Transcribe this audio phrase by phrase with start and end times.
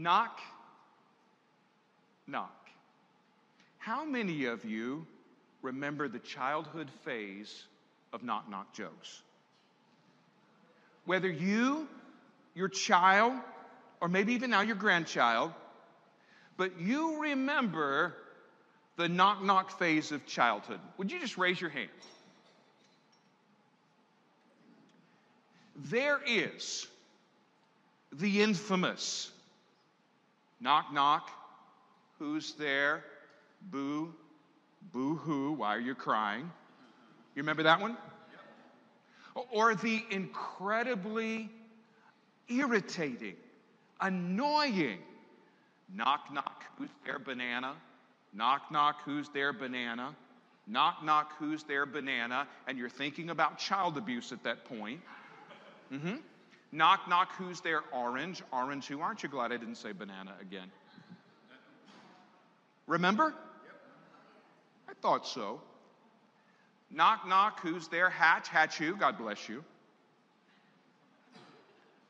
[0.00, 0.40] Knock,
[2.26, 2.70] knock.
[3.76, 5.06] How many of you
[5.60, 7.64] remember the childhood phase
[8.10, 9.20] of knock knock jokes?
[11.04, 11.86] Whether you,
[12.54, 13.34] your child,
[14.00, 15.52] or maybe even now your grandchild,
[16.56, 18.16] but you remember
[18.96, 20.80] the knock knock phase of childhood.
[20.96, 21.90] Would you just raise your hand?
[25.76, 26.86] There is
[28.10, 29.30] the infamous
[30.60, 31.30] knock knock,
[32.18, 33.04] who's there?
[33.62, 34.14] Boo,
[34.92, 36.50] boo hoo, why are you crying?
[37.34, 37.96] You remember that one?
[39.52, 41.48] Or the incredibly
[42.48, 43.36] irritating,
[44.00, 44.98] annoying
[45.94, 47.74] knock knock, who's there, banana?
[48.32, 50.14] Knock knock, who's there, banana?
[50.66, 52.46] Knock knock, who's there, banana?
[52.66, 55.00] And you're thinking about child abuse at that point.
[55.92, 56.16] Mm-hmm.
[56.72, 58.42] Knock knock, who's there, orange?
[58.52, 59.00] Orange, who?
[59.00, 60.70] Aren't you glad I didn't say banana again?
[62.86, 63.34] Remember?
[64.88, 65.60] I thought so.
[66.90, 68.10] Knock, knock, who's there?
[68.10, 69.64] Hatch, hatch you, God bless you.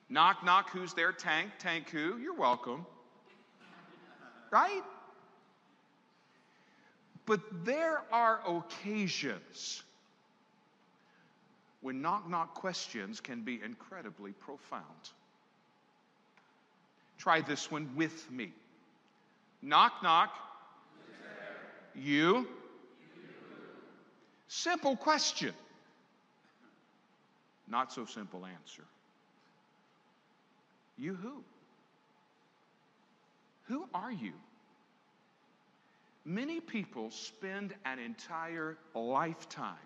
[0.08, 1.12] Knock, knock, who's there?
[1.12, 2.18] Tank, tank who?
[2.18, 2.84] You're welcome.
[4.50, 4.82] Right?
[7.26, 9.82] But there are occasions
[11.80, 14.84] when knock, knock questions can be incredibly profound.
[17.18, 18.52] Try this one with me.
[19.62, 20.34] Knock, knock.
[21.94, 22.46] You?
[24.48, 25.54] Simple question.
[27.68, 28.84] Not so simple answer.
[30.98, 31.44] You who?
[33.68, 34.32] Who are you?
[36.24, 39.76] Many people spend an entire lifetime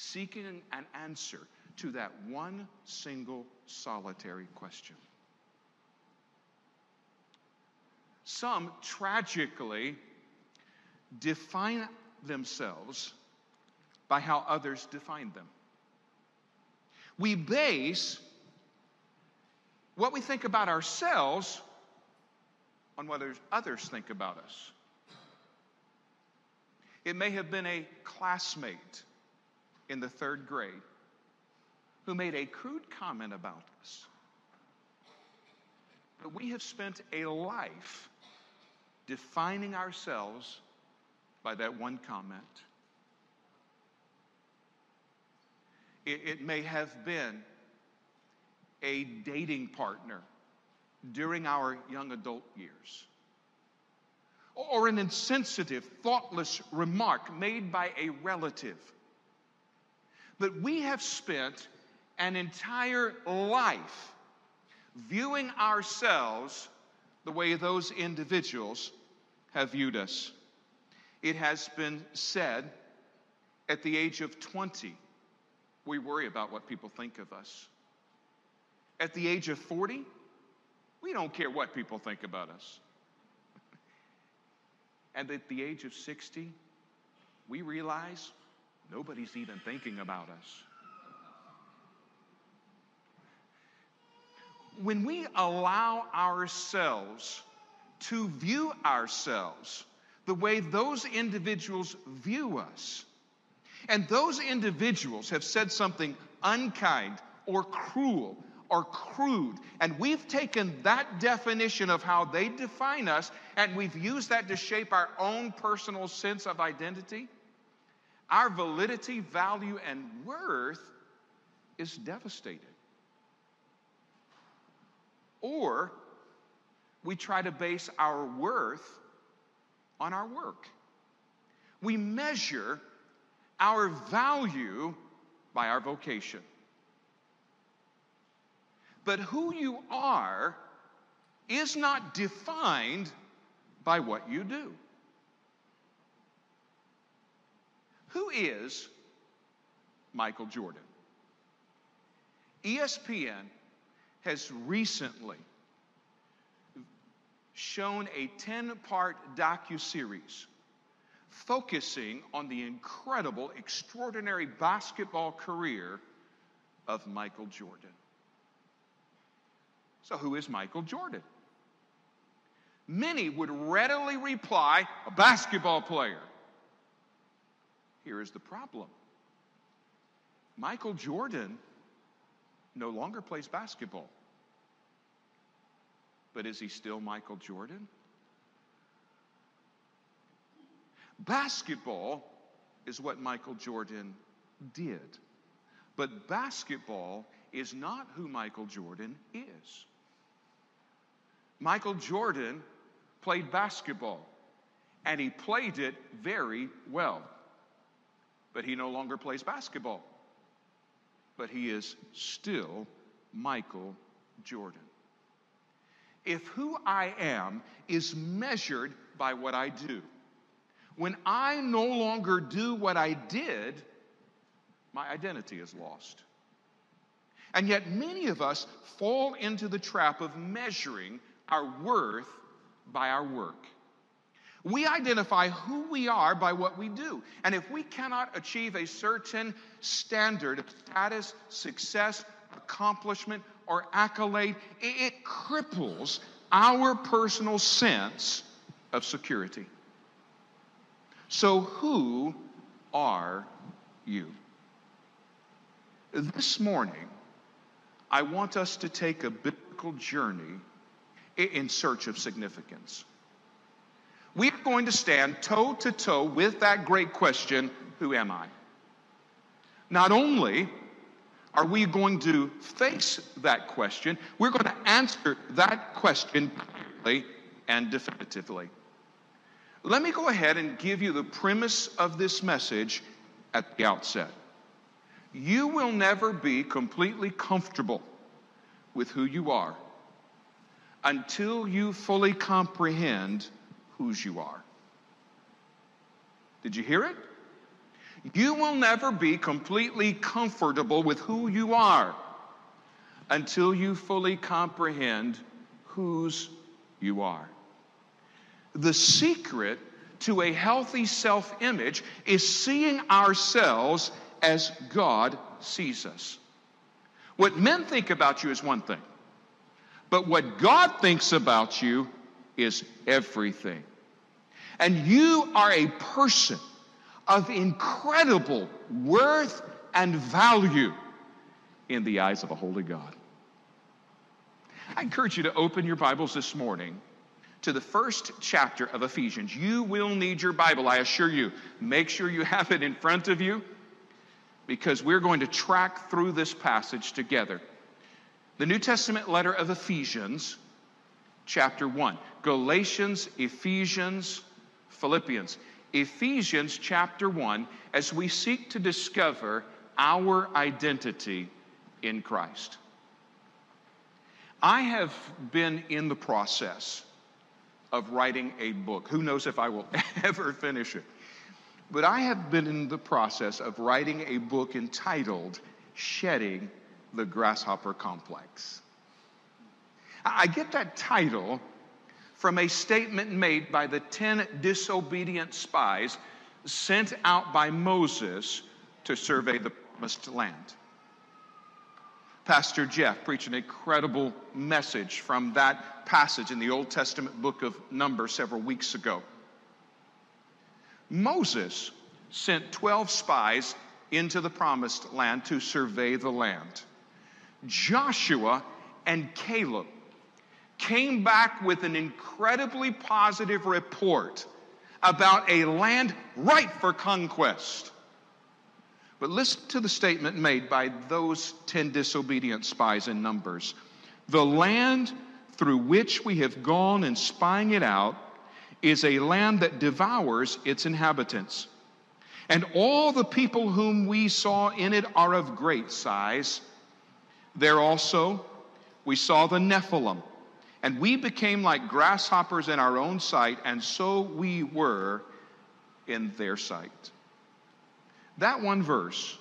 [0.00, 1.40] seeking an answer
[1.76, 4.96] to that one single solitary question.
[8.24, 9.96] Some tragically
[11.18, 11.88] define
[12.26, 13.12] themselves
[14.08, 15.46] by how others define them.
[17.18, 18.18] We base
[19.96, 21.60] what we think about ourselves
[22.96, 23.22] on what
[23.52, 24.70] others think about us.
[27.04, 29.02] It may have been a classmate
[29.90, 30.70] in the third grade
[32.06, 34.06] who made a crude comment about us.
[36.22, 38.08] But we have spent a life
[39.06, 40.60] defining ourselves
[41.42, 42.42] by that one comment.
[46.06, 47.42] It, it, may have been
[48.82, 50.20] a dating partner
[51.12, 53.04] during our young adult years,
[54.54, 58.76] or an insensitive, thoughtless remark made by a relative.
[60.40, 61.68] But we have spent
[62.18, 64.12] an entire life
[64.96, 66.68] viewing ourselves
[67.26, 68.90] the way those individuals
[69.52, 70.32] have viewed us.
[71.22, 72.70] It has been said
[73.68, 74.96] at the age of 20,
[75.84, 77.68] we worry about what people think of us.
[78.98, 80.04] At the age of 40,
[81.02, 82.80] we don't care what people think about us.
[85.14, 86.50] and at the age of 60,
[87.46, 88.32] we realize
[88.92, 90.62] nobody's even thinking about us.
[94.82, 97.42] When we allow ourselves
[98.00, 99.84] to view ourselves
[100.26, 103.04] the way those individuals view us,
[103.88, 108.36] and those individuals have said something unkind or cruel
[108.68, 114.30] or crude, and we've taken that definition of how they define us and we've used
[114.30, 117.28] that to shape our own personal sense of identity,
[118.30, 120.80] our validity, value, and worth
[121.78, 122.60] is devastated.
[125.40, 125.92] Or
[127.02, 128.86] we try to base our worth
[129.98, 130.68] on our work.
[131.82, 132.80] We measure
[133.58, 134.94] our value
[135.54, 136.40] by our vocation.
[139.04, 140.56] But who you are
[141.48, 143.10] is not defined
[143.82, 144.72] by what you do.
[148.10, 148.88] Who is
[150.12, 150.82] Michael Jordan?
[152.64, 153.46] ESPN
[154.22, 155.38] has recently
[157.54, 160.46] shown a 10 part docu-series
[161.28, 166.00] focusing on the incredible, extraordinary basketball career
[166.88, 167.90] of Michael Jordan.
[170.02, 171.22] So, who is Michael Jordan?
[172.88, 176.18] Many would readily reply, a basketball player.
[178.10, 178.88] Here is the problem
[180.58, 181.56] Michael Jordan
[182.74, 184.10] no longer plays basketball.
[186.34, 187.86] But is he still Michael Jordan?
[191.20, 192.28] Basketball
[192.84, 194.16] is what Michael Jordan
[194.74, 195.18] did.
[195.94, 199.84] But basketball is not who Michael Jordan is.
[201.60, 202.60] Michael Jordan
[203.22, 204.26] played basketball,
[205.04, 207.22] and he played it very well.
[208.52, 210.02] But he no longer plays basketball.
[211.36, 212.86] But he is still
[213.32, 213.94] Michael
[214.44, 214.80] Jordan.
[216.24, 220.02] If who I am is measured by what I do,
[220.96, 223.82] when I no longer do what I did,
[224.92, 226.22] my identity is lost.
[227.54, 228.66] And yet, many of us
[228.98, 232.28] fall into the trap of measuring our worth
[232.92, 233.66] by our work.
[234.62, 237.22] We identify who we are by what we do.
[237.44, 242.24] And if we cannot achieve a certain standard of status, success,
[242.54, 246.20] accomplishment, or accolade, it cripples
[246.52, 248.42] our personal sense
[248.92, 249.66] of security.
[251.28, 252.34] So, who
[252.92, 253.46] are
[254.04, 254.26] you?
[256.12, 257.08] This morning,
[258.10, 260.58] I want us to take a biblical journey
[261.36, 263.04] in search of significance.
[264.34, 268.46] We are going to stand toe to toe with that great question Who am I?
[269.90, 270.68] Not only
[271.52, 276.50] are we going to face that question, we're going to answer that question
[277.02, 277.24] clearly
[277.66, 278.68] and definitively.
[279.82, 283.02] Let me go ahead and give you the premise of this message
[283.52, 284.30] at the outset.
[285.32, 288.02] You will never be completely comfortable
[288.94, 289.74] with who you are
[291.02, 293.46] until you fully comprehend
[294.00, 294.64] whose you are.
[296.62, 297.16] Did you hear it?
[298.32, 302.14] You will never be completely comfortable with who you are
[303.28, 305.38] until you fully comprehend
[305.84, 306.48] whose
[306.98, 307.46] you are.
[308.74, 309.78] The secret
[310.20, 316.38] to a healthy self image is seeing ourselves as God sees us.
[317.36, 319.02] What men think about you is one thing,
[320.08, 322.08] but what God thinks about you
[322.56, 323.84] is everything.
[324.80, 326.58] And you are a person
[327.28, 328.68] of incredible
[329.04, 329.62] worth
[329.92, 330.94] and value
[331.90, 333.14] in the eyes of a holy God.
[334.96, 336.98] I encourage you to open your Bibles this morning
[337.62, 339.54] to the first chapter of Ephesians.
[339.54, 341.52] You will need your Bible, I assure you.
[341.78, 343.62] Make sure you have it in front of you
[344.66, 347.60] because we're going to track through this passage together.
[348.56, 350.56] The New Testament letter of Ephesians,
[351.44, 352.16] chapter 1.
[352.42, 354.40] Galatians, Ephesians,
[354.90, 355.58] Philippians.
[355.92, 359.64] Ephesians chapter 1, as we seek to discover
[359.98, 361.48] our identity
[362.02, 362.76] in Christ.
[364.62, 365.12] I have
[365.52, 367.04] been in the process
[367.92, 369.08] of writing a book.
[369.08, 369.86] Who knows if I will
[370.22, 371.04] ever finish it?
[371.90, 375.60] But I have been in the process of writing a book entitled
[375.94, 376.70] Shedding
[377.14, 378.82] the Grasshopper Complex.
[380.24, 381.60] I get that title
[382.40, 386.16] from a statement made by the 10 disobedient spies
[386.64, 388.62] sent out by Moses
[389.04, 390.54] to survey the promised land.
[392.46, 397.76] Pastor Jeff preached an incredible message from that passage in the Old Testament book of
[397.90, 399.22] Numbers several weeks ago.
[401.10, 401.90] Moses
[402.30, 403.74] sent 12 spies
[404.10, 406.82] into the promised land to survey the land.
[407.66, 408.64] Joshua
[409.04, 409.86] and Caleb
[410.80, 414.46] came back with an incredibly positive report
[415.02, 417.92] about a land ripe for conquest.
[419.18, 423.74] But listen to the statement made by those 10 disobedient spies in Numbers.
[424.28, 425.12] The land
[425.56, 428.16] through which we have gone and spying it out
[428.80, 431.68] is a land that devours its inhabitants.
[432.48, 436.62] And all the people whom we saw in it are of great size.
[437.54, 438.44] There also
[439.04, 440.22] we saw the Nephilim,
[440.82, 445.22] and we became like grasshoppers in our own sight, and so we were
[446.06, 447.10] in their sight.
[448.38, 449.38] That one verse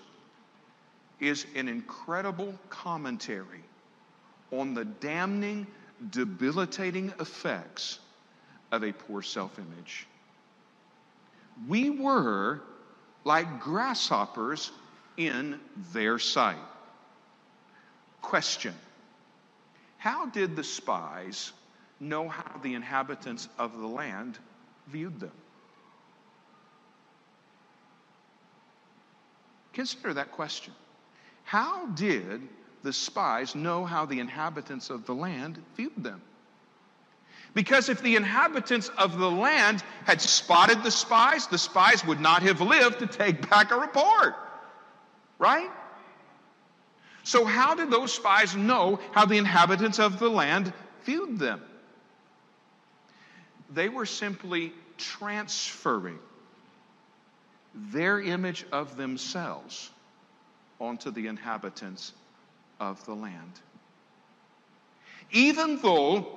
[1.20, 3.64] is an incredible commentary
[4.52, 5.68] on the damning,
[6.12, 8.00] debilitating effects
[8.72, 10.08] of a poor self image.
[11.68, 12.62] We were
[13.24, 14.72] like grasshoppers
[15.18, 15.60] in
[15.94, 16.58] their sight.
[18.22, 18.74] Question
[20.00, 21.52] How did the spies
[22.00, 24.40] know how the inhabitants of the land
[24.88, 25.34] viewed them?
[29.74, 30.74] Consider that question.
[31.44, 32.48] How did
[32.82, 36.22] the spies know how the inhabitants of the land viewed them?
[37.54, 42.42] Because if the inhabitants of the land had spotted the spies, the spies would not
[42.44, 44.36] have lived to take back a report.
[45.40, 45.70] Right?
[47.24, 50.74] So, how did those spies know how the inhabitants of the land
[51.04, 51.62] viewed them?
[53.72, 56.20] They were simply transferring
[57.74, 59.92] their image of themselves
[60.80, 62.14] onto the inhabitants
[62.80, 63.60] of the land.
[65.32, 66.28] Even though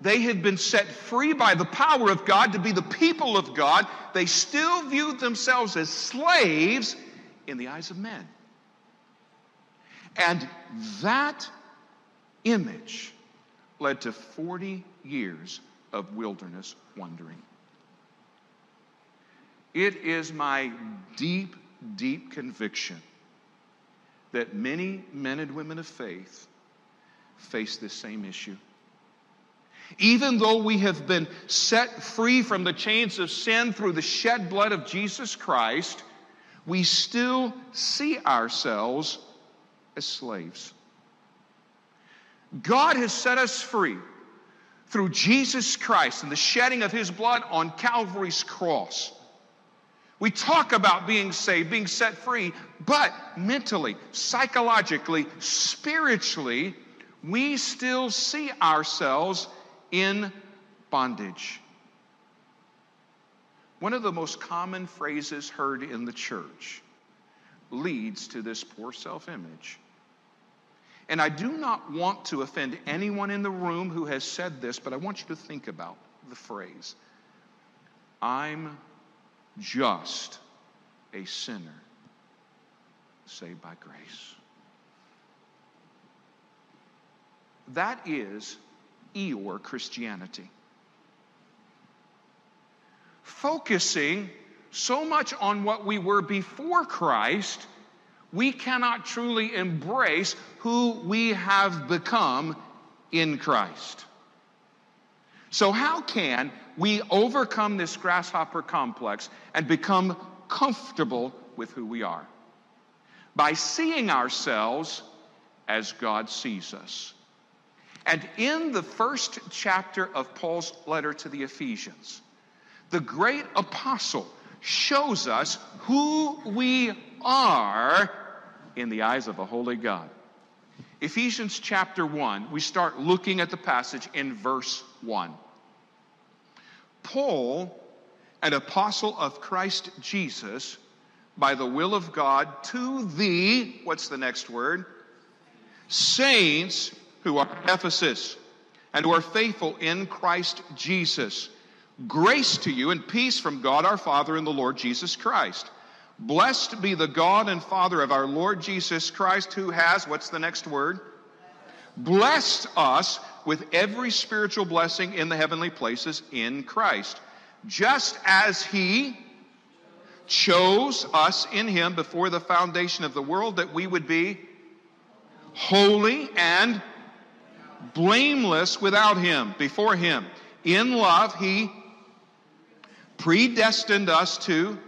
[0.00, 3.54] they had been set free by the power of God to be the people of
[3.54, 6.96] God, they still viewed themselves as slaves
[7.46, 8.26] in the eyes of men.
[10.16, 10.48] And
[11.02, 11.48] that
[12.44, 13.12] image
[13.80, 15.60] led to 40 years
[15.92, 17.40] of wilderness wandering.
[19.72, 20.72] It is my
[21.16, 21.56] deep,
[21.96, 23.02] deep conviction
[24.32, 26.46] that many men and women of faith
[27.36, 28.56] face this same issue.
[29.98, 34.48] Even though we have been set free from the chains of sin through the shed
[34.48, 36.02] blood of Jesus Christ,
[36.66, 39.18] we still see ourselves
[39.96, 40.72] as slaves.
[42.62, 43.96] God has set us free
[44.88, 49.12] through Jesus Christ and the shedding of his blood on Calvary's cross.
[50.20, 56.74] We talk about being saved, being set free, but mentally, psychologically, spiritually,
[57.24, 59.48] we still see ourselves
[59.90, 60.32] in
[60.90, 61.60] bondage.
[63.80, 66.80] One of the most common phrases heard in the church
[67.70, 69.78] leads to this poor self image.
[71.08, 74.78] And I do not want to offend anyone in the room who has said this,
[74.78, 75.96] but I want you to think about
[76.28, 76.94] the phrase
[78.22, 78.78] I'm
[79.60, 80.38] just
[81.12, 81.82] a sinner
[83.26, 84.34] saved by grace.
[87.68, 88.56] That is
[89.14, 90.50] Eeyore Christianity.
[93.22, 94.30] Focusing
[94.70, 97.66] so much on what we were before Christ,
[98.34, 102.56] we cannot truly embrace who we have become
[103.12, 104.04] in Christ.
[105.50, 110.16] So, how can we overcome this grasshopper complex and become
[110.48, 112.26] comfortable with who we are?
[113.36, 115.02] By seeing ourselves
[115.68, 117.14] as God sees us.
[118.04, 122.20] And in the first chapter of Paul's letter to the Ephesians,
[122.90, 124.26] the great apostle
[124.60, 128.10] shows us who we are
[128.76, 130.08] in the eyes of a holy God.
[131.00, 135.32] Ephesians chapter 1, we start looking at the passage in verse 1.
[137.02, 137.80] Paul,
[138.42, 140.78] an apostle of Christ Jesus,
[141.36, 144.86] by the will of God, to the, what's the next word?
[145.88, 148.36] Saints who are Ephesus
[148.92, 151.50] and who are faithful in Christ Jesus.
[152.08, 155.70] Grace to you and peace from God our Father and the Lord Jesus Christ.
[156.18, 160.38] Blessed be the God and Father of our Lord Jesus Christ, who has, what's the
[160.38, 161.00] next word?
[161.96, 167.20] Blessed us with every spiritual blessing in the heavenly places in Christ,
[167.66, 169.16] just as He
[170.26, 174.40] chose us in Him before the foundation of the world that we would be
[175.54, 176.82] holy and
[177.94, 180.26] blameless without him, before him.
[180.64, 181.70] In love, he
[183.18, 184.78] predestined us to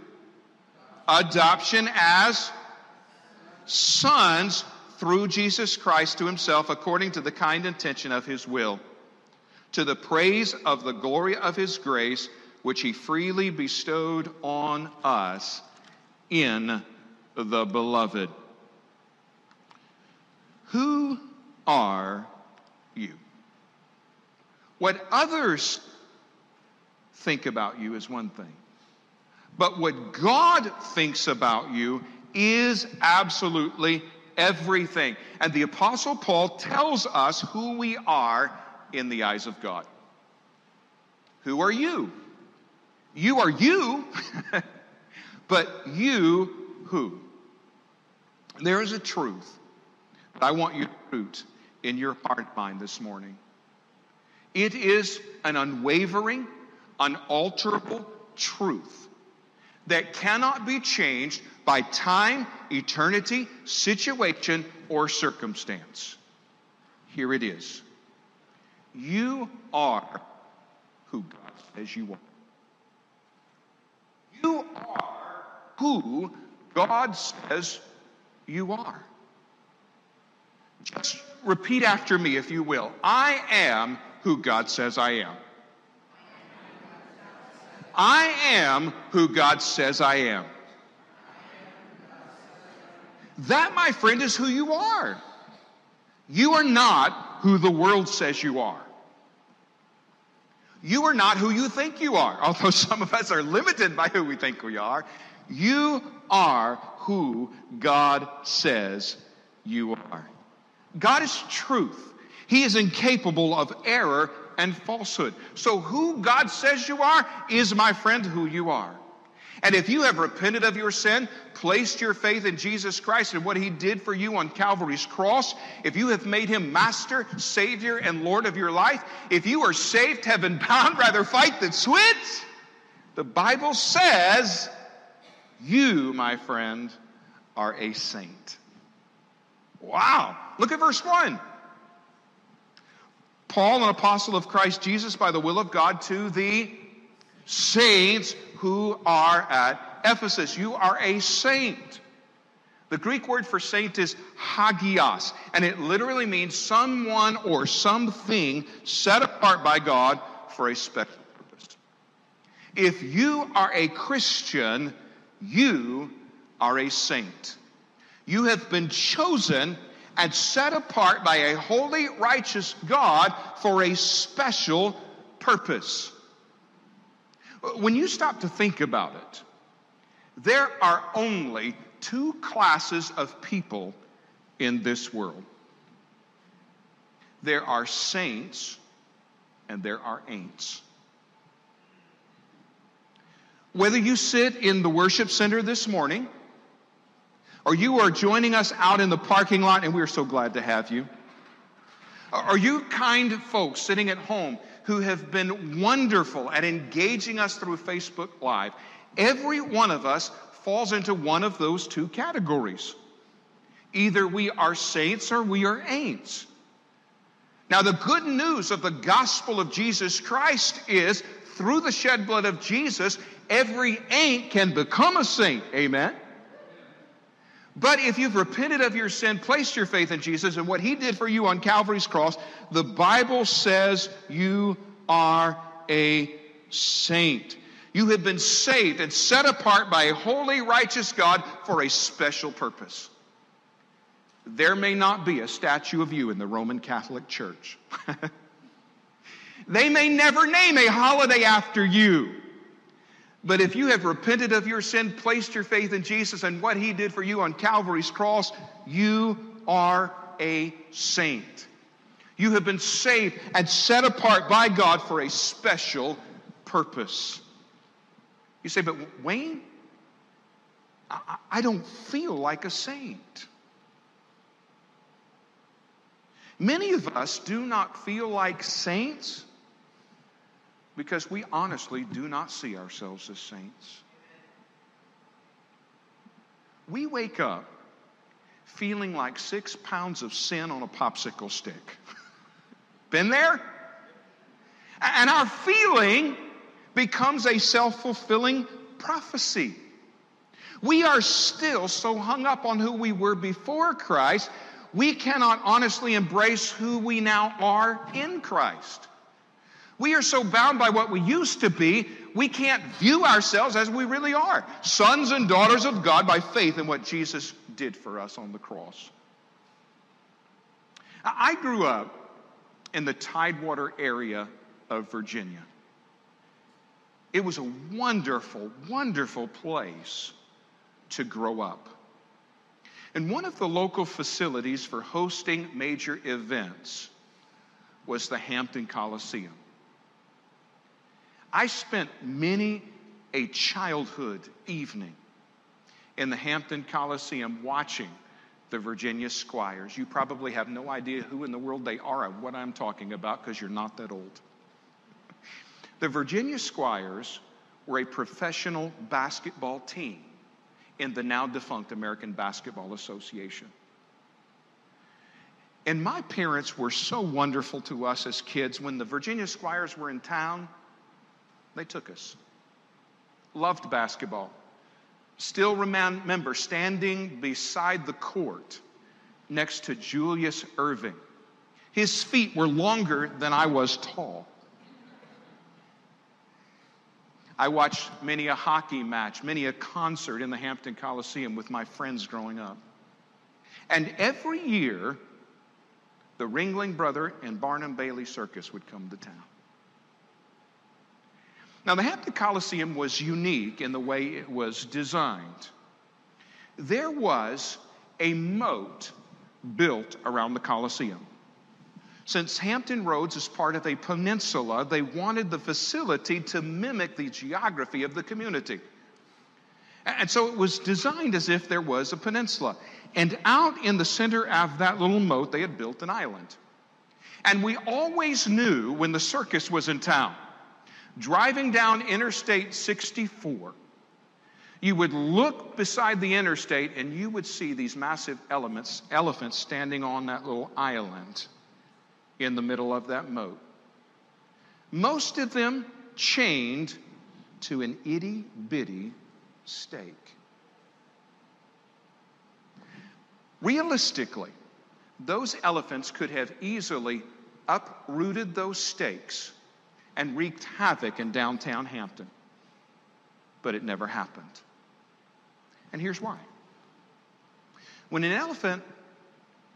[1.07, 2.51] adoption as
[3.65, 4.63] sons
[4.97, 8.79] through Jesus Christ to himself according to the kind intention of his will,
[9.73, 12.29] to the praise of the glory of his grace,
[12.63, 15.61] which he freely bestowed on us
[16.29, 16.81] in
[17.35, 18.29] the beloved.
[20.71, 21.19] Who
[21.67, 22.25] are
[22.95, 23.13] you.
[24.79, 25.79] What others
[27.13, 28.53] think about you is one thing,
[29.57, 34.03] but what God thinks about you is absolutely
[34.37, 35.15] everything.
[35.41, 38.57] And the Apostle Paul tells us who we are
[38.93, 39.85] in the eyes of God.
[41.41, 42.11] Who are you?
[43.15, 44.05] You are you,
[45.47, 46.53] but you
[46.85, 47.19] who?
[48.61, 49.57] There is a truth
[50.33, 51.43] that I want you to root
[51.81, 53.37] in your heart mind this morning.
[54.53, 56.47] It is an unwavering,
[56.99, 59.06] unalterable truth
[59.87, 66.17] that cannot be changed by time, eternity, situation, or circumstance.
[67.07, 67.81] Here it is.
[68.93, 70.21] You are
[71.07, 72.19] who God says you are.
[74.43, 75.43] You are
[75.77, 76.31] who
[76.73, 77.79] God says
[78.45, 79.03] you are.
[80.83, 82.91] Just repeat after me, if you will.
[83.03, 85.35] I am who God says I am.
[87.97, 90.45] I am who God says I am.
[93.39, 95.21] That, my friend, is who you are.
[96.29, 98.81] You are not who the world says you are.
[100.83, 104.09] You are not who you think you are, although some of us are limited by
[104.09, 105.05] who we think we are.
[105.49, 109.17] You are who God says
[109.65, 110.27] you are.
[110.99, 112.13] God is truth.
[112.47, 115.33] He is incapable of error and falsehood.
[115.55, 118.95] So, who God says you are is, my friend, who you are.
[119.63, 123.43] And if you have repented of your sin, placed your faith in Jesus Christ and
[123.43, 127.97] what He did for you on Calvary's cross, if you have made Him Master, Savior,
[127.97, 132.43] and Lord of your life, if you are saved, heaven bound, rather fight than switch,
[133.15, 134.69] the Bible says
[135.61, 136.91] you, my friend,
[137.55, 138.57] are a saint.
[139.79, 140.37] Wow.
[140.59, 141.39] Look at verse 1.
[143.47, 146.71] Paul, an apostle of Christ Jesus by the will of God, to the
[147.45, 150.57] saints who are at Ephesus.
[150.57, 152.01] You are a saint.
[152.89, 159.21] The Greek word for saint is hagios, and it literally means someone or something set
[159.21, 161.77] apart by God for a special purpose.
[162.75, 164.93] If you are a Christian,
[165.41, 166.11] you
[166.61, 167.57] are a saint.
[168.25, 169.77] You have been chosen
[170.17, 174.99] and set apart by a holy, righteous God for a special
[175.39, 176.11] purpose.
[177.75, 179.43] When you stop to think about it,
[180.37, 183.93] there are only two classes of people
[184.59, 185.43] in this world
[187.43, 188.77] there are saints
[189.69, 190.81] and there are ain'ts.
[193.73, 196.27] Whether you sit in the worship center this morning,
[197.67, 200.61] or you are joining us out in the parking lot, and we're so glad to
[200.61, 201.05] have you.
[202.31, 207.75] Are you kind folks sitting at home who have been wonderful at engaging us through
[207.75, 208.71] Facebook Live?
[209.17, 212.95] Every one of us falls into one of those two categories.
[213.91, 216.45] Either we are saints or we are ain'ts.
[217.69, 221.21] Now, the good news of the gospel of Jesus Christ is
[221.55, 223.17] through the shed blood of Jesus,
[223.49, 225.65] every ain't can become a saint.
[225.75, 226.15] Amen.
[227.79, 230.95] But if you've repented of your sin, placed your faith in Jesus and what he
[230.95, 232.35] did for you on Calvary's cross,
[232.71, 236.33] the Bible says you are a
[236.71, 237.55] saint.
[237.93, 242.51] You have been saved and set apart by a holy, righteous God for a special
[242.51, 243.11] purpose.
[244.47, 247.77] There may not be a statue of you in the Roman Catholic Church.
[249.67, 252.33] they may never name a holiday after you.
[253.43, 256.77] But if you have repented of your sin, placed your faith in Jesus and what
[256.77, 258.51] he did for you on Calvary's cross,
[258.85, 261.67] you are a saint.
[262.35, 266.17] You have been saved and set apart by God for a special
[266.65, 267.41] purpose.
[268.63, 269.61] You say, but Wayne,
[271.09, 273.47] I, don't feel like a saint.
[276.59, 279.45] Many of us do not feel like saints
[280.97, 284.01] because we honestly do not see ourselves as saints.
[286.89, 287.65] We wake up
[288.65, 291.97] feeling like six pounds of sin on a popsicle stick.
[293.11, 293.61] Been there?
[294.99, 296.35] And our feeling
[296.95, 298.65] becomes a self fulfilling
[298.97, 299.75] prophecy.
[300.81, 304.49] We are still so hung up on who we were before Christ,
[304.93, 309.07] we cannot honestly embrace who we now are in Christ.
[309.99, 313.89] We are so bound by what we used to be, we can't view ourselves as
[313.89, 318.19] we really are sons and daughters of God by faith in what Jesus did for
[318.19, 319.09] us on the cross.
[321.23, 322.13] I grew up
[322.93, 324.47] in the Tidewater area
[324.89, 325.63] of Virginia.
[327.33, 330.31] It was a wonderful, wonderful place
[331.09, 331.89] to grow up.
[333.13, 337.09] And one of the local facilities for hosting major events
[338.05, 339.53] was the Hampton Coliseum.
[341.51, 342.83] I spent many
[343.33, 345.15] a childhood evening
[346.17, 348.09] in the Hampton Coliseum watching
[348.69, 349.97] the Virginia Squires.
[349.97, 353.13] You probably have no idea who in the world they are and what I'm talking
[353.13, 354.41] about because you're not that old.
[355.99, 357.39] The Virginia Squires
[357.85, 360.23] were a professional basketball team
[360.99, 363.67] in the now defunct American Basketball Association.
[365.85, 368.81] And my parents were so wonderful to us as kids.
[368.81, 370.67] When the Virginia Squires were in town,
[371.77, 372.35] they took us.
[373.53, 374.51] Loved basketball.
[375.37, 378.79] Still remember standing beside the court
[379.49, 381.13] next to Julius Erving.
[381.91, 384.47] His feet were longer than I was tall.
[387.59, 391.85] I watched many a hockey match, many a concert in the Hampton Coliseum with my
[391.85, 392.77] friends growing up.
[393.89, 395.17] And every year,
[396.37, 399.43] the Ringling Brother and Barnum Bailey Circus would come to town.
[401.87, 405.69] Now, the Hampton Coliseum was unique in the way it was designed.
[406.75, 407.77] There was
[408.19, 409.09] a moat
[409.77, 411.25] built around the Coliseum.
[412.25, 417.29] Since Hampton Roads is part of a peninsula, they wanted the facility to mimic the
[417.29, 418.81] geography of the community.
[420.05, 422.75] And so it was designed as if there was a peninsula.
[423.15, 426.53] And out in the center of that little moat, they had built an island.
[427.45, 430.35] And we always knew when the circus was in town.
[431.19, 433.73] Driving down Interstate 64,
[434.81, 440.03] you would look beside the interstate and you would see these massive elements, elephants standing
[440.03, 441.47] on that little island
[442.39, 443.57] in the middle of that moat.
[444.91, 446.95] Most of them chained
[447.61, 449.11] to an itty bitty
[449.65, 450.13] stake.
[453.61, 454.51] Realistically,
[455.19, 457.23] those elephants could have easily
[457.67, 459.51] uprooted those stakes
[460.17, 462.27] and wreaked havoc in downtown Hampton.
[463.61, 464.45] But it never happened.
[465.93, 466.37] And here's why.
[468.09, 468.83] When an elephant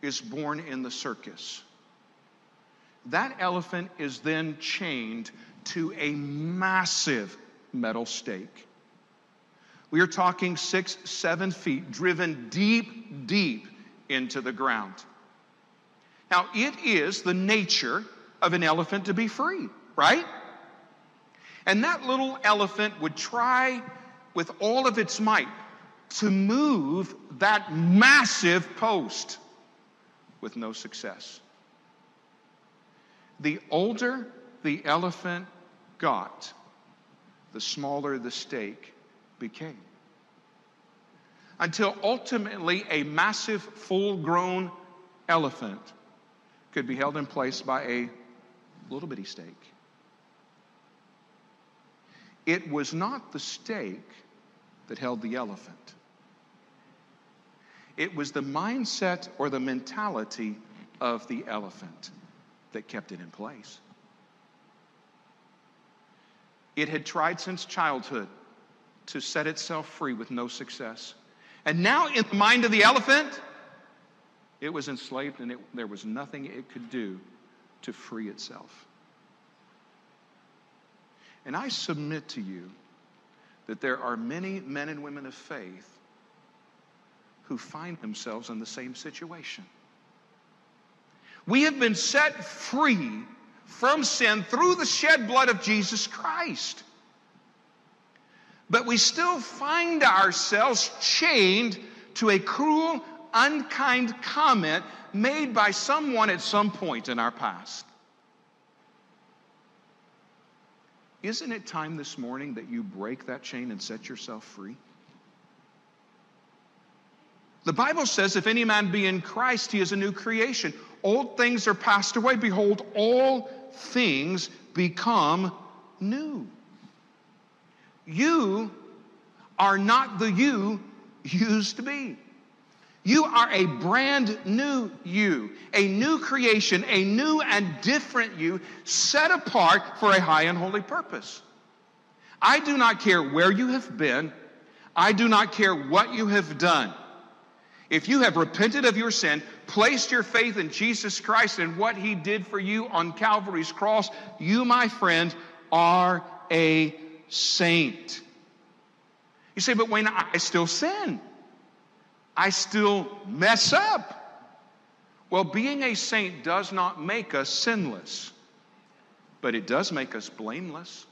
[0.02, 1.62] is born in the circus,
[3.08, 5.32] that elephant is then chained
[5.66, 7.36] to a massive
[7.72, 8.68] metal stake.
[9.92, 13.68] We are talking six, seven feet, driven deep, deep
[14.10, 14.94] into the ground.
[16.32, 18.04] Now, it is the nature
[18.42, 19.68] of an elephant to be free,
[20.02, 20.26] right?
[21.66, 23.82] And that little elephant would try
[24.34, 25.48] with all of its might
[26.18, 29.38] to move that massive post
[30.42, 31.40] with no success
[33.42, 34.28] the older
[34.64, 35.48] the elephant
[35.98, 36.54] got,
[37.54, 38.94] the smaller the stake
[39.40, 39.80] became.
[41.60, 44.72] Until ultimately a massive, full grown
[45.28, 45.82] elephant
[46.72, 48.10] could be held in place by a
[48.90, 49.71] little bitty stake.
[52.46, 54.10] It was not the stake
[54.88, 55.94] that held the elephant,
[57.98, 60.58] it was the mindset or the mentality
[61.00, 62.12] of the elephant
[62.72, 63.80] that kept it in place.
[66.76, 68.28] It had tried since childhood
[69.08, 71.14] to set itself free with no success.
[71.66, 73.40] And now, in the mind of the elephant,
[74.62, 77.20] it was enslaved and it, there was nothing it could do
[77.82, 78.88] to free itself.
[81.46, 82.70] And I submit to you
[83.68, 85.88] that there are many men and women of faith
[87.44, 89.66] who find themselves in the same situation.
[91.48, 93.24] We have been set free
[93.66, 96.84] from sin through the shed blood of Jesus Christ.
[98.70, 101.78] But we still find ourselves chained
[102.16, 107.86] to a cruel, unkind comment made by someone at some point in our past.
[111.24, 114.76] Isn't it time this morning that you break that chain and set yourself free?
[117.64, 120.74] The Bible says, if any man be in Christ, he is a new creation.
[121.04, 122.36] Old things are passed away.
[122.36, 125.52] Behold, all things become
[126.00, 126.48] new.
[128.08, 128.72] You
[129.60, 130.80] are not the you
[131.24, 132.18] used to be.
[133.04, 139.32] You are a brand new you, a new creation, a new and different you, set
[139.32, 141.42] apart for a high and holy purpose.
[142.40, 144.32] I do not care where you have been,
[144.96, 146.94] I do not care what you have done.
[147.90, 151.98] If you have repented of your sin, placed your faith in Jesus Christ and what
[151.98, 154.10] he did for you on Calvary's cross,
[154.40, 155.36] you, my friend,
[155.72, 156.96] are a
[157.28, 158.22] saint.
[159.56, 161.20] You say, but Wayne, I still sin.
[162.42, 164.50] I still mess up.
[165.30, 168.32] Well, being a saint does not make us sinless,
[169.42, 171.06] but it does make us blameless.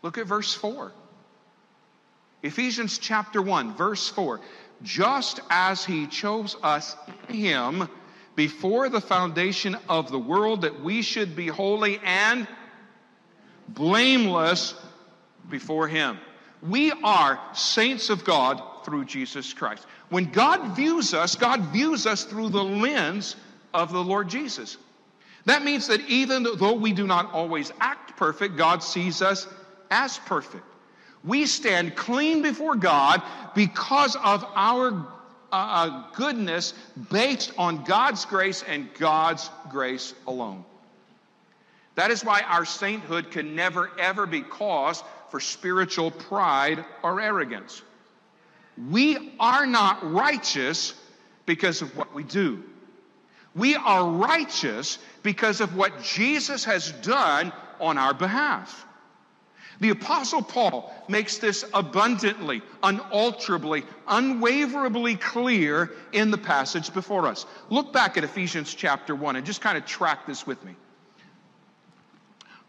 [0.00, 0.92] Look at verse 4.
[2.42, 4.40] Ephesians chapter 1, verse 4
[4.82, 6.96] just as he chose us
[7.28, 7.86] him
[8.34, 12.48] before the foundation of the world that we should be holy and
[13.68, 14.74] blameless
[15.50, 16.18] before him.
[16.62, 19.84] We are saints of God through Jesus Christ.
[20.08, 23.34] When God views us, God views us through the lens
[23.74, 24.78] of the Lord Jesus.
[25.44, 29.48] That means that even though we do not always act perfect, God sees us
[29.90, 30.64] as perfect.
[31.24, 33.22] We stand clean before God
[33.56, 34.92] because of our
[35.52, 36.72] uh, uh, goodness
[37.10, 40.64] based on God's grace and God's grace alone.
[41.96, 47.82] That is why our sainthood can never, ever be caused for spiritual pride or arrogance.
[48.90, 50.94] We are not righteous
[51.46, 52.62] because of what we do.
[53.54, 58.86] We are righteous because of what Jesus has done on our behalf.
[59.80, 67.44] The Apostle Paul makes this abundantly, unalterably, unwaverably clear in the passage before us.
[67.68, 70.74] Look back at Ephesians chapter 1 and just kind of track this with me.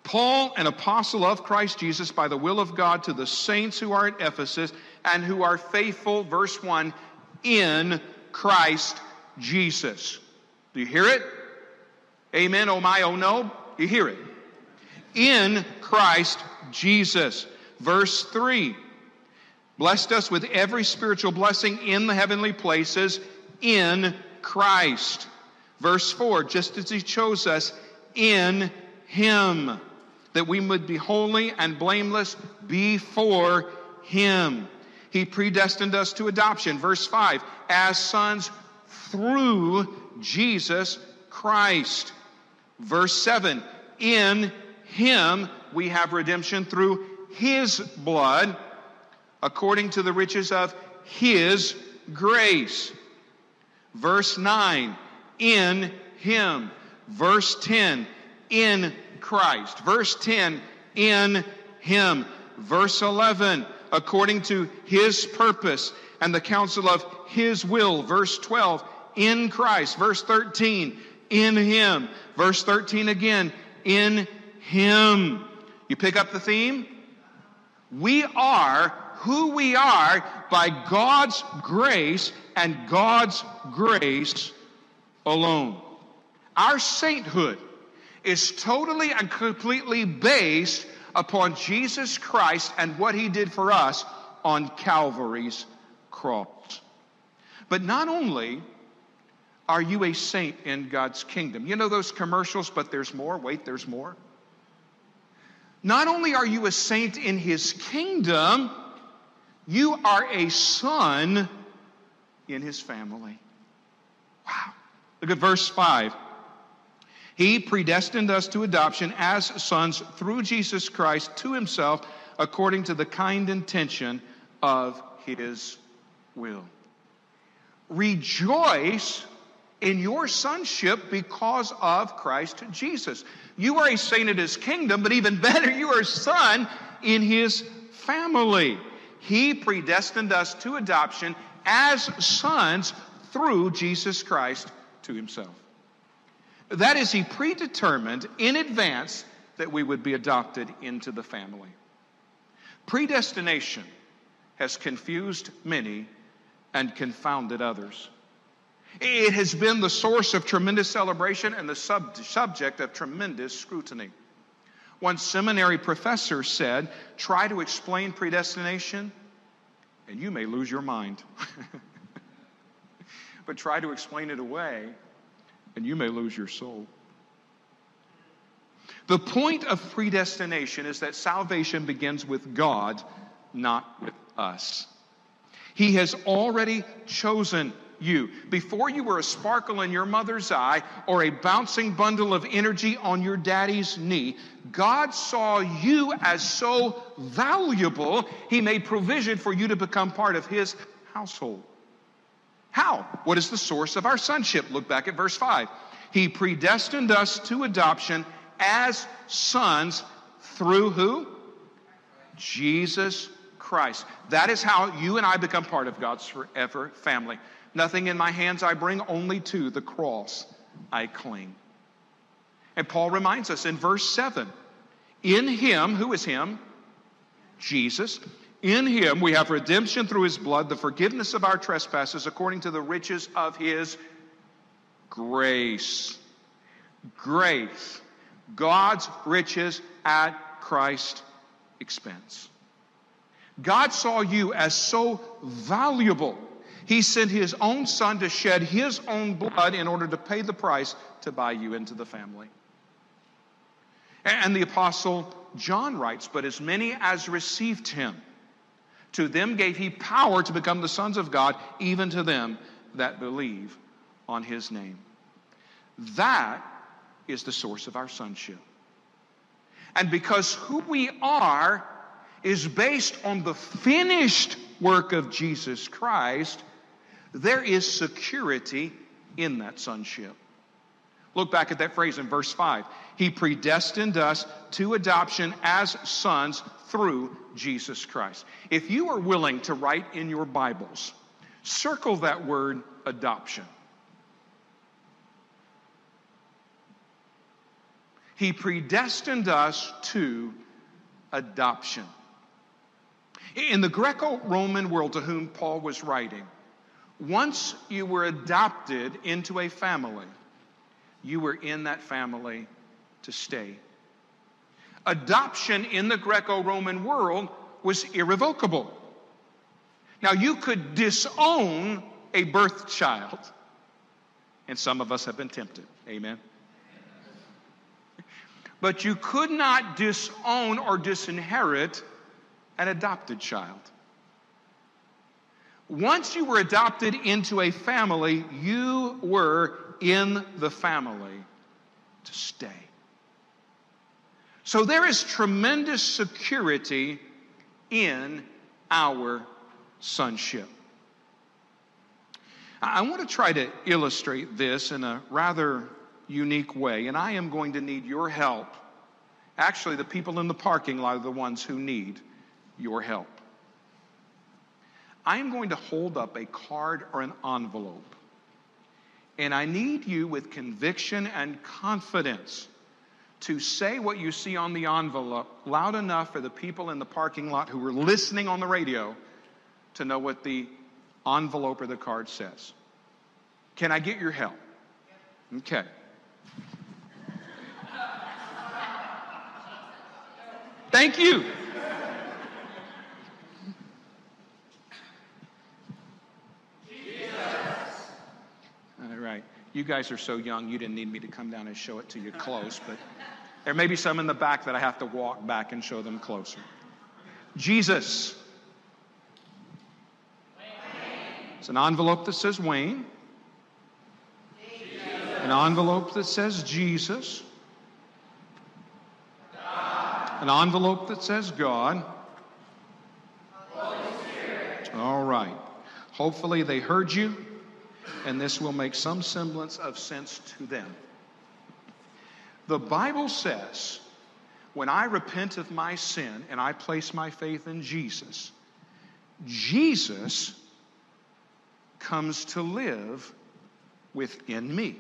[0.04, 3.92] Paul, an apostle of Christ Jesus by the will of God, to the saints who
[3.92, 4.72] are at Ephesus
[5.14, 6.94] and who are faithful, verse 1,
[7.44, 9.00] in Christ
[9.40, 10.20] Jesus.
[10.74, 11.24] Do you hear it?
[12.36, 13.52] Amen, oh my, oh no.
[13.78, 14.18] You hear it.
[15.16, 16.40] In Christ
[16.72, 17.46] Jesus.
[17.80, 18.76] Verse 3
[19.78, 23.20] blessed us with every spiritual blessing in the heavenly places
[23.62, 25.28] in Christ.
[25.80, 27.74] Verse 4 just as He chose us
[28.16, 28.72] in
[29.08, 29.80] Him,
[30.34, 33.72] that we would be holy and blameless before
[34.04, 34.68] Him.
[35.10, 36.78] He predestined us to adoption.
[36.78, 38.52] Verse 5 as sons
[38.88, 42.14] through Jesus Christ.
[42.80, 43.64] Verse 7
[44.00, 44.52] in
[44.86, 48.56] Him we have redemption through his blood
[49.44, 51.76] according to the riches of his
[52.14, 52.92] grace.
[53.94, 54.96] Verse 9,
[55.40, 56.72] in him.
[57.08, 58.08] Verse 10,
[58.50, 59.80] in Christ.
[59.80, 60.62] Verse 10,
[60.96, 61.44] in
[61.80, 62.26] him.
[62.58, 68.04] Verse 11, according to his purpose and the counsel of his will.
[68.04, 68.84] Verse 12,
[69.16, 69.98] in Christ.
[69.98, 70.98] Verse 13,
[71.30, 72.10] in him.
[72.36, 73.52] Verse 13 again,
[73.84, 74.28] in
[74.60, 75.46] him.
[75.90, 76.86] You pick up the theme?
[77.92, 84.52] We are who we are by God's grace and God's grace
[85.26, 85.82] alone.
[86.56, 87.60] Our sainthood
[88.24, 90.86] is totally and completely based
[91.18, 94.06] upon Jesus Christ and what he did for us
[94.46, 95.66] on Calvary's
[96.12, 96.80] cross.
[97.68, 98.62] But not only
[99.68, 103.38] are you a saint in God's kingdom, you know those commercials, but there's more.
[103.38, 104.16] Wait, there's more.
[105.84, 108.70] Not only are you a saint in his kingdom,
[109.68, 111.50] you are a son
[112.48, 113.38] in his family.
[114.46, 114.74] Wow.
[115.22, 116.14] Look at verse 5.
[117.38, 122.02] He predestined us to adoption as sons through Jesus Christ to himself
[122.40, 124.24] according to the kind intention
[124.64, 125.78] of his
[126.36, 126.66] will.
[127.90, 129.24] Rejoice
[129.82, 133.24] in your sonship because of Christ Jesus.
[133.56, 136.68] You are a saint in his kingdom, but even better, you are a son
[137.04, 138.80] in his family.
[139.20, 141.36] He predestined us to adoption
[141.68, 142.94] as sons
[143.32, 144.72] through Jesus Christ
[145.04, 145.54] to himself.
[146.70, 149.24] That is, he predetermined in advance
[149.58, 151.70] that we would be adopted into the family.
[152.86, 153.84] Predestination
[154.58, 156.08] has confused many
[156.74, 158.10] and confounded others.
[159.00, 164.12] It has been the source of tremendous celebration and the sub- subject of tremendous scrutiny.
[165.00, 169.12] One seminary professor said, Try to explain predestination,
[170.08, 171.22] and you may lose your mind.
[173.46, 174.90] but try to explain it away,
[175.78, 176.88] and you may lose your soul.
[179.06, 183.00] The point of predestination is that salvation begins with God,
[183.54, 184.88] not with us.
[185.76, 188.30] He has already chosen you.
[188.50, 192.98] Before you were a sparkle in your mother's eye or a bouncing bundle of energy
[192.98, 194.38] on your daddy's knee,
[194.72, 200.48] God saw you as so valuable, He made provision for you to become part of
[200.48, 200.76] His
[201.14, 201.62] household.
[202.78, 203.08] How?
[203.24, 204.70] What is the source of our sonship?
[204.70, 205.68] Look back at verse 5.
[206.12, 208.24] He predestined us to adoption
[208.60, 210.04] as sons
[210.42, 211.26] through who?
[212.36, 214.06] Jesus Christ.
[214.30, 217.40] That is how you and I become part of God's forever family.
[217.74, 220.46] Nothing in my hands I bring, only to the cross
[220.92, 221.56] I cling.
[222.76, 224.48] And Paul reminds us in verse 7
[225.24, 226.60] In him, who is him?
[227.58, 228.20] Jesus.
[228.62, 232.72] In him we have redemption through his blood, the forgiveness of our trespasses according to
[232.72, 233.98] the riches of his
[235.10, 236.18] grace.
[237.16, 238.02] Grace.
[238.56, 241.22] God's riches at Christ's
[241.80, 242.50] expense.
[243.62, 246.38] God saw you as so valuable
[246.88, 250.54] he sent his own son to shed his own blood in order to pay the
[250.54, 252.48] price to buy you into the family.
[254.24, 258.16] And the apostle John writes, But as many as received him,
[259.14, 262.58] to them gave he power to become the sons of God, even to them
[262.96, 263.76] that believe
[264.28, 265.00] on his name.
[266.16, 266.62] That
[267.28, 268.60] is the source of our sonship.
[269.96, 271.88] And because who we are
[272.44, 276.64] is based on the finished work of Jesus Christ,
[277.34, 278.94] there is security
[279.38, 280.36] in that sonship.
[281.38, 282.84] Look back at that phrase in verse 5.
[283.16, 288.44] He predestined us to adoption as sons through Jesus Christ.
[288.72, 291.14] If you are willing to write in your Bibles,
[291.62, 293.66] circle that word adoption.
[298.36, 300.52] He predestined us to
[301.32, 302.06] adoption.
[303.56, 306.48] In the Greco Roman world to whom Paul was writing,
[307.20, 310.26] once you were adopted into a family,
[311.24, 312.68] you were in that family
[313.24, 313.78] to stay.
[315.06, 317.50] Adoption in the Greco Roman world
[317.84, 318.94] was irrevocable.
[320.22, 322.04] Now, you could disown
[322.34, 323.40] a birth child,
[324.68, 325.86] and some of us have been tempted.
[326.08, 326.40] Amen.
[328.82, 332.04] But you could not disown or disinherit
[332.78, 333.80] an adopted child.
[335.90, 341.44] Once you were adopted into a family, you were in the family
[342.24, 342.68] to stay.
[344.64, 347.20] So there is tremendous security
[347.90, 348.44] in
[348.92, 349.42] our
[350.00, 350.68] sonship.
[352.82, 355.86] I want to try to illustrate this in a rather
[356.28, 358.68] unique way, and I am going to need your help.
[359.58, 362.20] Actually, the people in the parking lot are the ones who need
[362.78, 363.28] your help.
[365.26, 368.16] I am going to hold up a card or an envelope,
[369.38, 372.68] and I need you with conviction and confidence
[373.42, 377.06] to say what you see on the envelope loud enough for the people in the
[377.06, 379.16] parking lot who are listening on the radio
[379.96, 380.68] to know what the
[381.26, 382.74] envelope or the card says.
[383.76, 384.56] Can I get your help?
[385.58, 385.84] Okay.
[390.92, 391.44] Thank you.
[399.04, 399.44] All right.
[399.74, 402.10] You guys are so young, you didn't need me to come down and show it
[402.10, 402.98] to you close, but
[403.66, 406.02] there may be some in the back that I have to walk back and show
[406.02, 406.60] them closer.
[407.56, 408.36] Jesus.
[411.60, 413.06] It's an envelope that says Wayne,
[415.42, 417.44] an envelope that says Jesus
[420.42, 422.04] an envelope that says God.
[424.94, 425.56] All right.
[426.12, 427.36] Hopefully they heard you,
[428.26, 430.96] and this will make some semblance of sense to them.
[432.68, 434.00] The Bible says,
[434.74, 438.52] when I repent of my sin and I place my faith in Jesus,
[439.46, 440.54] Jesus
[442.00, 443.34] comes to live
[444.14, 444.98] within me,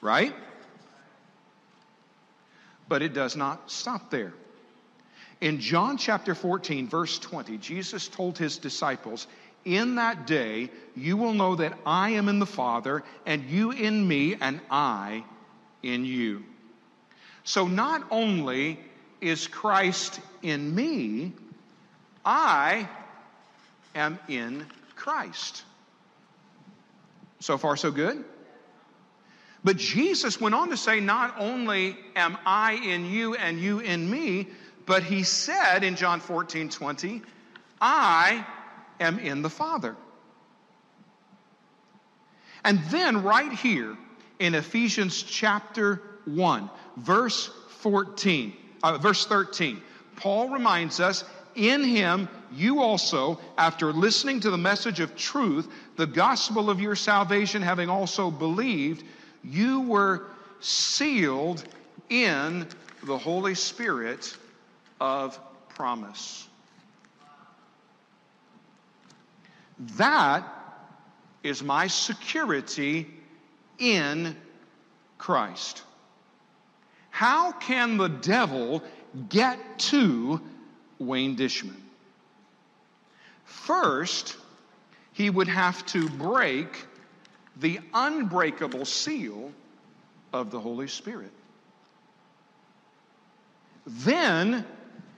[0.00, 0.34] right?
[2.88, 4.32] But it does not stop there.
[5.40, 9.26] In John chapter 14, verse 20, Jesus told his disciples,
[9.64, 14.06] In that day you will know that I am in the Father, and you in
[14.06, 15.24] me, and I
[15.82, 16.44] in you.
[17.44, 18.78] So not only
[19.20, 21.32] is Christ in me,
[22.24, 22.88] I
[23.94, 25.64] am in Christ.
[27.40, 28.24] So far, so good?
[29.64, 34.08] But Jesus went on to say, Not only am I in you and you in
[34.08, 34.48] me,
[34.86, 37.22] but he said in John 14, 20,
[37.80, 38.44] I
[39.02, 39.96] am in the Father.
[42.64, 43.96] And then, right here
[44.38, 49.82] in Ephesians chapter 1, verse 14, uh, verse 13,
[50.16, 56.06] Paul reminds us in him you also, after listening to the message of truth, the
[56.06, 59.04] gospel of your salvation, having also believed,
[59.42, 60.26] you were
[60.60, 61.64] sealed
[62.10, 62.66] in
[63.04, 64.36] the Holy Spirit
[65.00, 65.38] of
[65.70, 66.46] promise.
[69.96, 70.46] That
[71.42, 73.08] is my security
[73.78, 74.36] in
[75.18, 75.82] Christ.
[77.10, 78.82] How can the devil
[79.28, 80.40] get to
[80.98, 81.76] Wayne Dishman?
[83.44, 84.36] First,
[85.12, 86.86] he would have to break
[87.56, 89.52] the unbreakable seal
[90.32, 91.32] of the Holy Spirit.
[93.86, 94.64] Then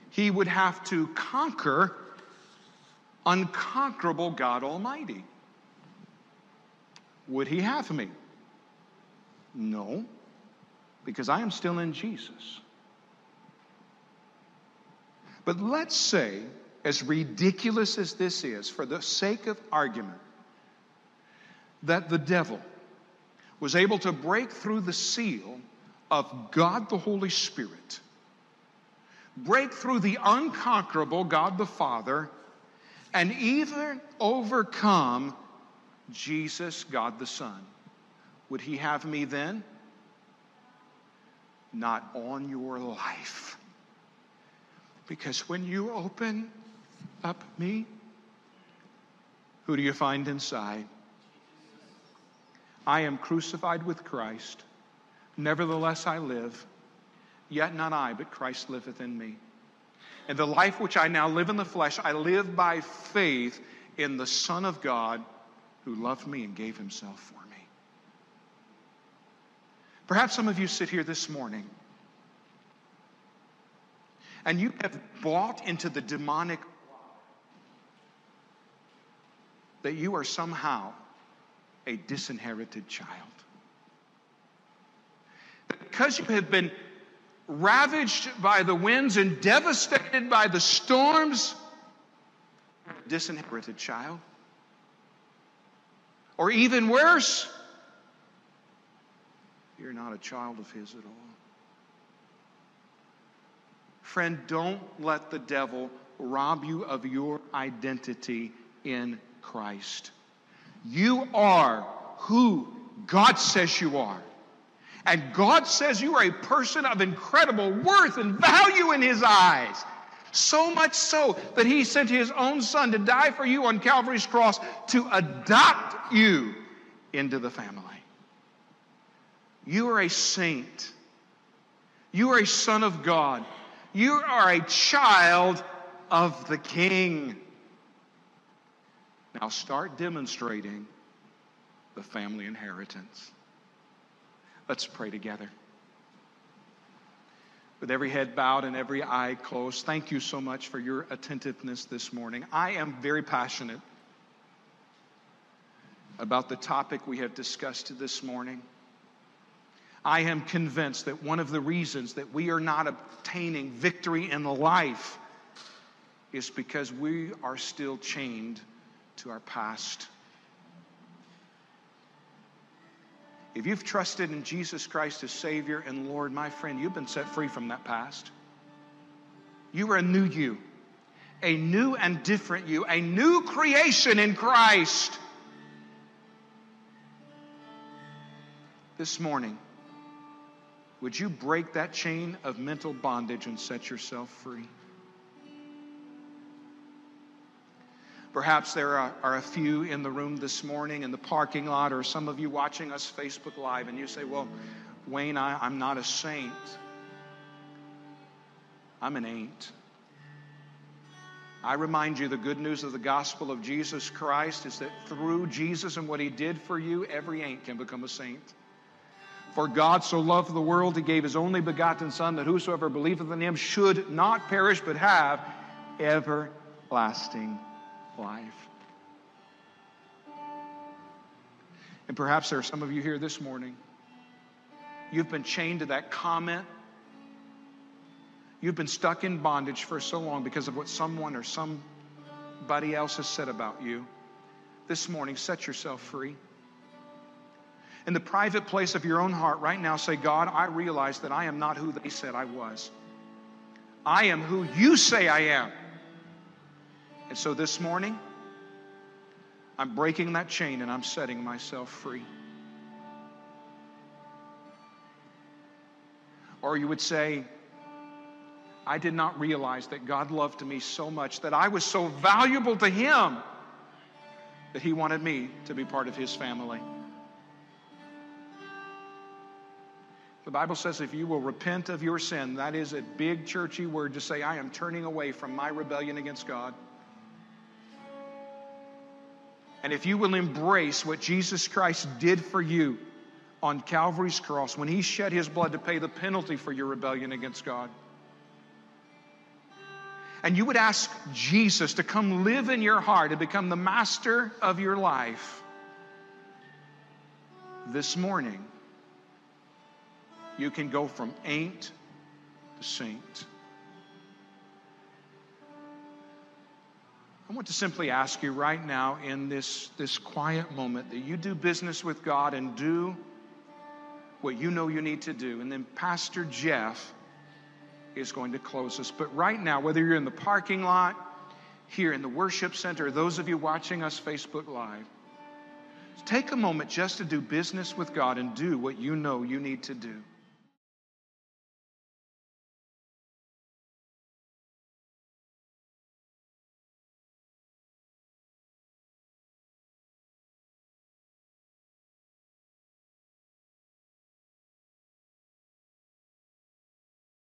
[0.09, 1.95] he would have to conquer
[3.25, 5.23] unconquerable God Almighty.
[7.27, 8.09] Would he have me?
[9.53, 10.05] No,
[11.05, 12.59] because I am still in Jesus.
[15.43, 16.41] But let's say,
[16.83, 20.19] as ridiculous as this is, for the sake of argument,
[21.83, 22.59] that the devil
[23.59, 25.59] was able to break through the seal
[26.11, 27.99] of God the Holy Spirit
[29.37, 32.29] break through the unconquerable God the Father,
[33.15, 35.33] and even overcome
[36.11, 37.65] Jesus, God the Son.
[38.49, 39.63] Would He have me then?
[41.71, 43.57] Not on your life.
[45.07, 46.51] Because when you open
[47.23, 47.85] up me,
[49.65, 50.85] who do you find inside?
[52.85, 54.61] I am crucified with Christ.
[55.37, 56.65] Nevertheless, I live.
[57.47, 59.37] Yet not I, but Christ liveth in me.
[60.27, 63.59] And the life which I now live in the flesh, I live by faith
[63.97, 65.23] in the Son of God
[65.83, 67.67] who loved me and gave himself for me.
[70.07, 71.69] Perhaps some of you sit here this morning
[74.45, 76.59] and you have bought into the demonic
[79.81, 80.93] that you are somehow
[81.87, 83.09] a disinherited child.
[85.67, 86.71] Because you have been
[87.47, 91.55] ravaged by the winds and devastated by the storms,
[93.07, 94.19] disinherited child.
[96.37, 97.49] Or even worse,
[99.79, 101.11] you're not a child of His at all.
[104.01, 105.89] Friend, don't let the devil
[106.19, 108.51] rob you of your identity
[108.83, 110.11] in Christ.
[110.85, 111.85] You are
[112.17, 112.67] who
[113.07, 114.21] God says you are.
[115.05, 119.75] And God says you are a person of incredible worth and value in His eyes.
[120.31, 124.25] So much so that He sent His own Son to die for you on Calvary's
[124.25, 126.55] cross to adopt you
[127.13, 127.83] into the family.
[129.65, 130.91] You are a saint.
[132.11, 133.45] You are a son of God.
[133.93, 135.63] You are a child
[136.11, 137.35] of the King.
[139.39, 140.87] Now start demonstrating
[141.95, 143.31] the family inheritance.
[144.67, 145.49] Let's pray together.
[147.79, 151.85] With every head bowed and every eye closed, thank you so much for your attentiveness
[151.85, 152.45] this morning.
[152.51, 153.79] I am very passionate
[156.17, 158.61] about the topic we have discussed this morning.
[160.03, 164.43] I am convinced that one of the reasons that we are not obtaining victory in
[164.43, 165.19] life
[166.31, 168.59] is because we are still chained
[169.17, 170.07] to our past.
[173.55, 177.29] If you've trusted in Jesus Christ as Savior and Lord, my friend, you've been set
[177.29, 178.29] free from that past.
[179.71, 180.57] You are a new you,
[181.41, 185.17] a new and different you, a new creation in Christ.
[188.97, 189.57] This morning,
[190.99, 194.67] would you break that chain of mental bondage and set yourself free?
[198.35, 201.93] Perhaps there are, are, a few in the room this morning in the parking lot,
[201.93, 204.49] or some of you watching us Facebook Live, and you say, Well,
[205.07, 206.51] Wayne, I, I'm not a saint.
[209.01, 209.71] I'm an ain't.
[211.63, 215.47] I remind you the good news of the gospel of Jesus Christ is that through
[215.47, 218.43] Jesus and what he did for you, every ain't can become a saint.
[219.53, 223.31] For God so loved the world, he gave his only begotten Son, that whosoever believeth
[223.31, 225.39] in him should not perish, but have
[226.01, 227.57] everlasting
[228.17, 228.69] life.
[232.07, 233.75] And perhaps there are some of you here this morning.
[235.11, 236.65] You've been chained to that comment.
[238.61, 243.17] You've been stuck in bondage for so long because of what someone or somebody else
[243.17, 244.05] has said about you.
[244.87, 246.35] This morning, set yourself free.
[248.07, 251.31] In the private place of your own heart, right now, say, God, I realize that
[251.31, 252.91] I am not who they said I was.
[254.05, 255.71] I am who you say I am.
[257.29, 258.17] And so this morning,
[259.77, 262.23] I'm breaking that chain and I'm setting myself free.
[266.61, 267.43] Or you would say,
[268.87, 272.77] I did not realize that God loved me so much, that I was so valuable
[272.77, 273.37] to Him,
[274.73, 276.79] that He wanted me to be part of His family.
[280.45, 283.87] The Bible says if you will repent of your sin, that is a big churchy
[283.87, 286.75] word to say, I am turning away from my rebellion against God.
[289.85, 292.97] And if you will embrace what Jesus Christ did for you
[293.61, 297.31] on Calvary's cross, when he shed his blood to pay the penalty for your rebellion
[297.31, 297.91] against God,
[300.41, 304.51] and you would ask Jesus to come live in your heart and become the master
[304.59, 305.61] of your life,
[307.89, 308.65] this morning,
[310.57, 311.91] you can go from ain't
[312.79, 313.45] to saint.
[317.47, 321.37] I want to simply ask you right now in this, this quiet moment that you
[321.37, 323.15] do business with God and do
[324.41, 325.61] what you know you need to do.
[325.61, 327.13] And then Pastor Jeff
[328.15, 329.11] is going to close us.
[329.11, 331.15] But right now, whether you're in the parking lot,
[331.87, 335.05] here in the worship center, those of you watching us Facebook Live,
[336.25, 339.59] take a moment just to do business with God and do what you know you
[339.59, 340.15] need to do.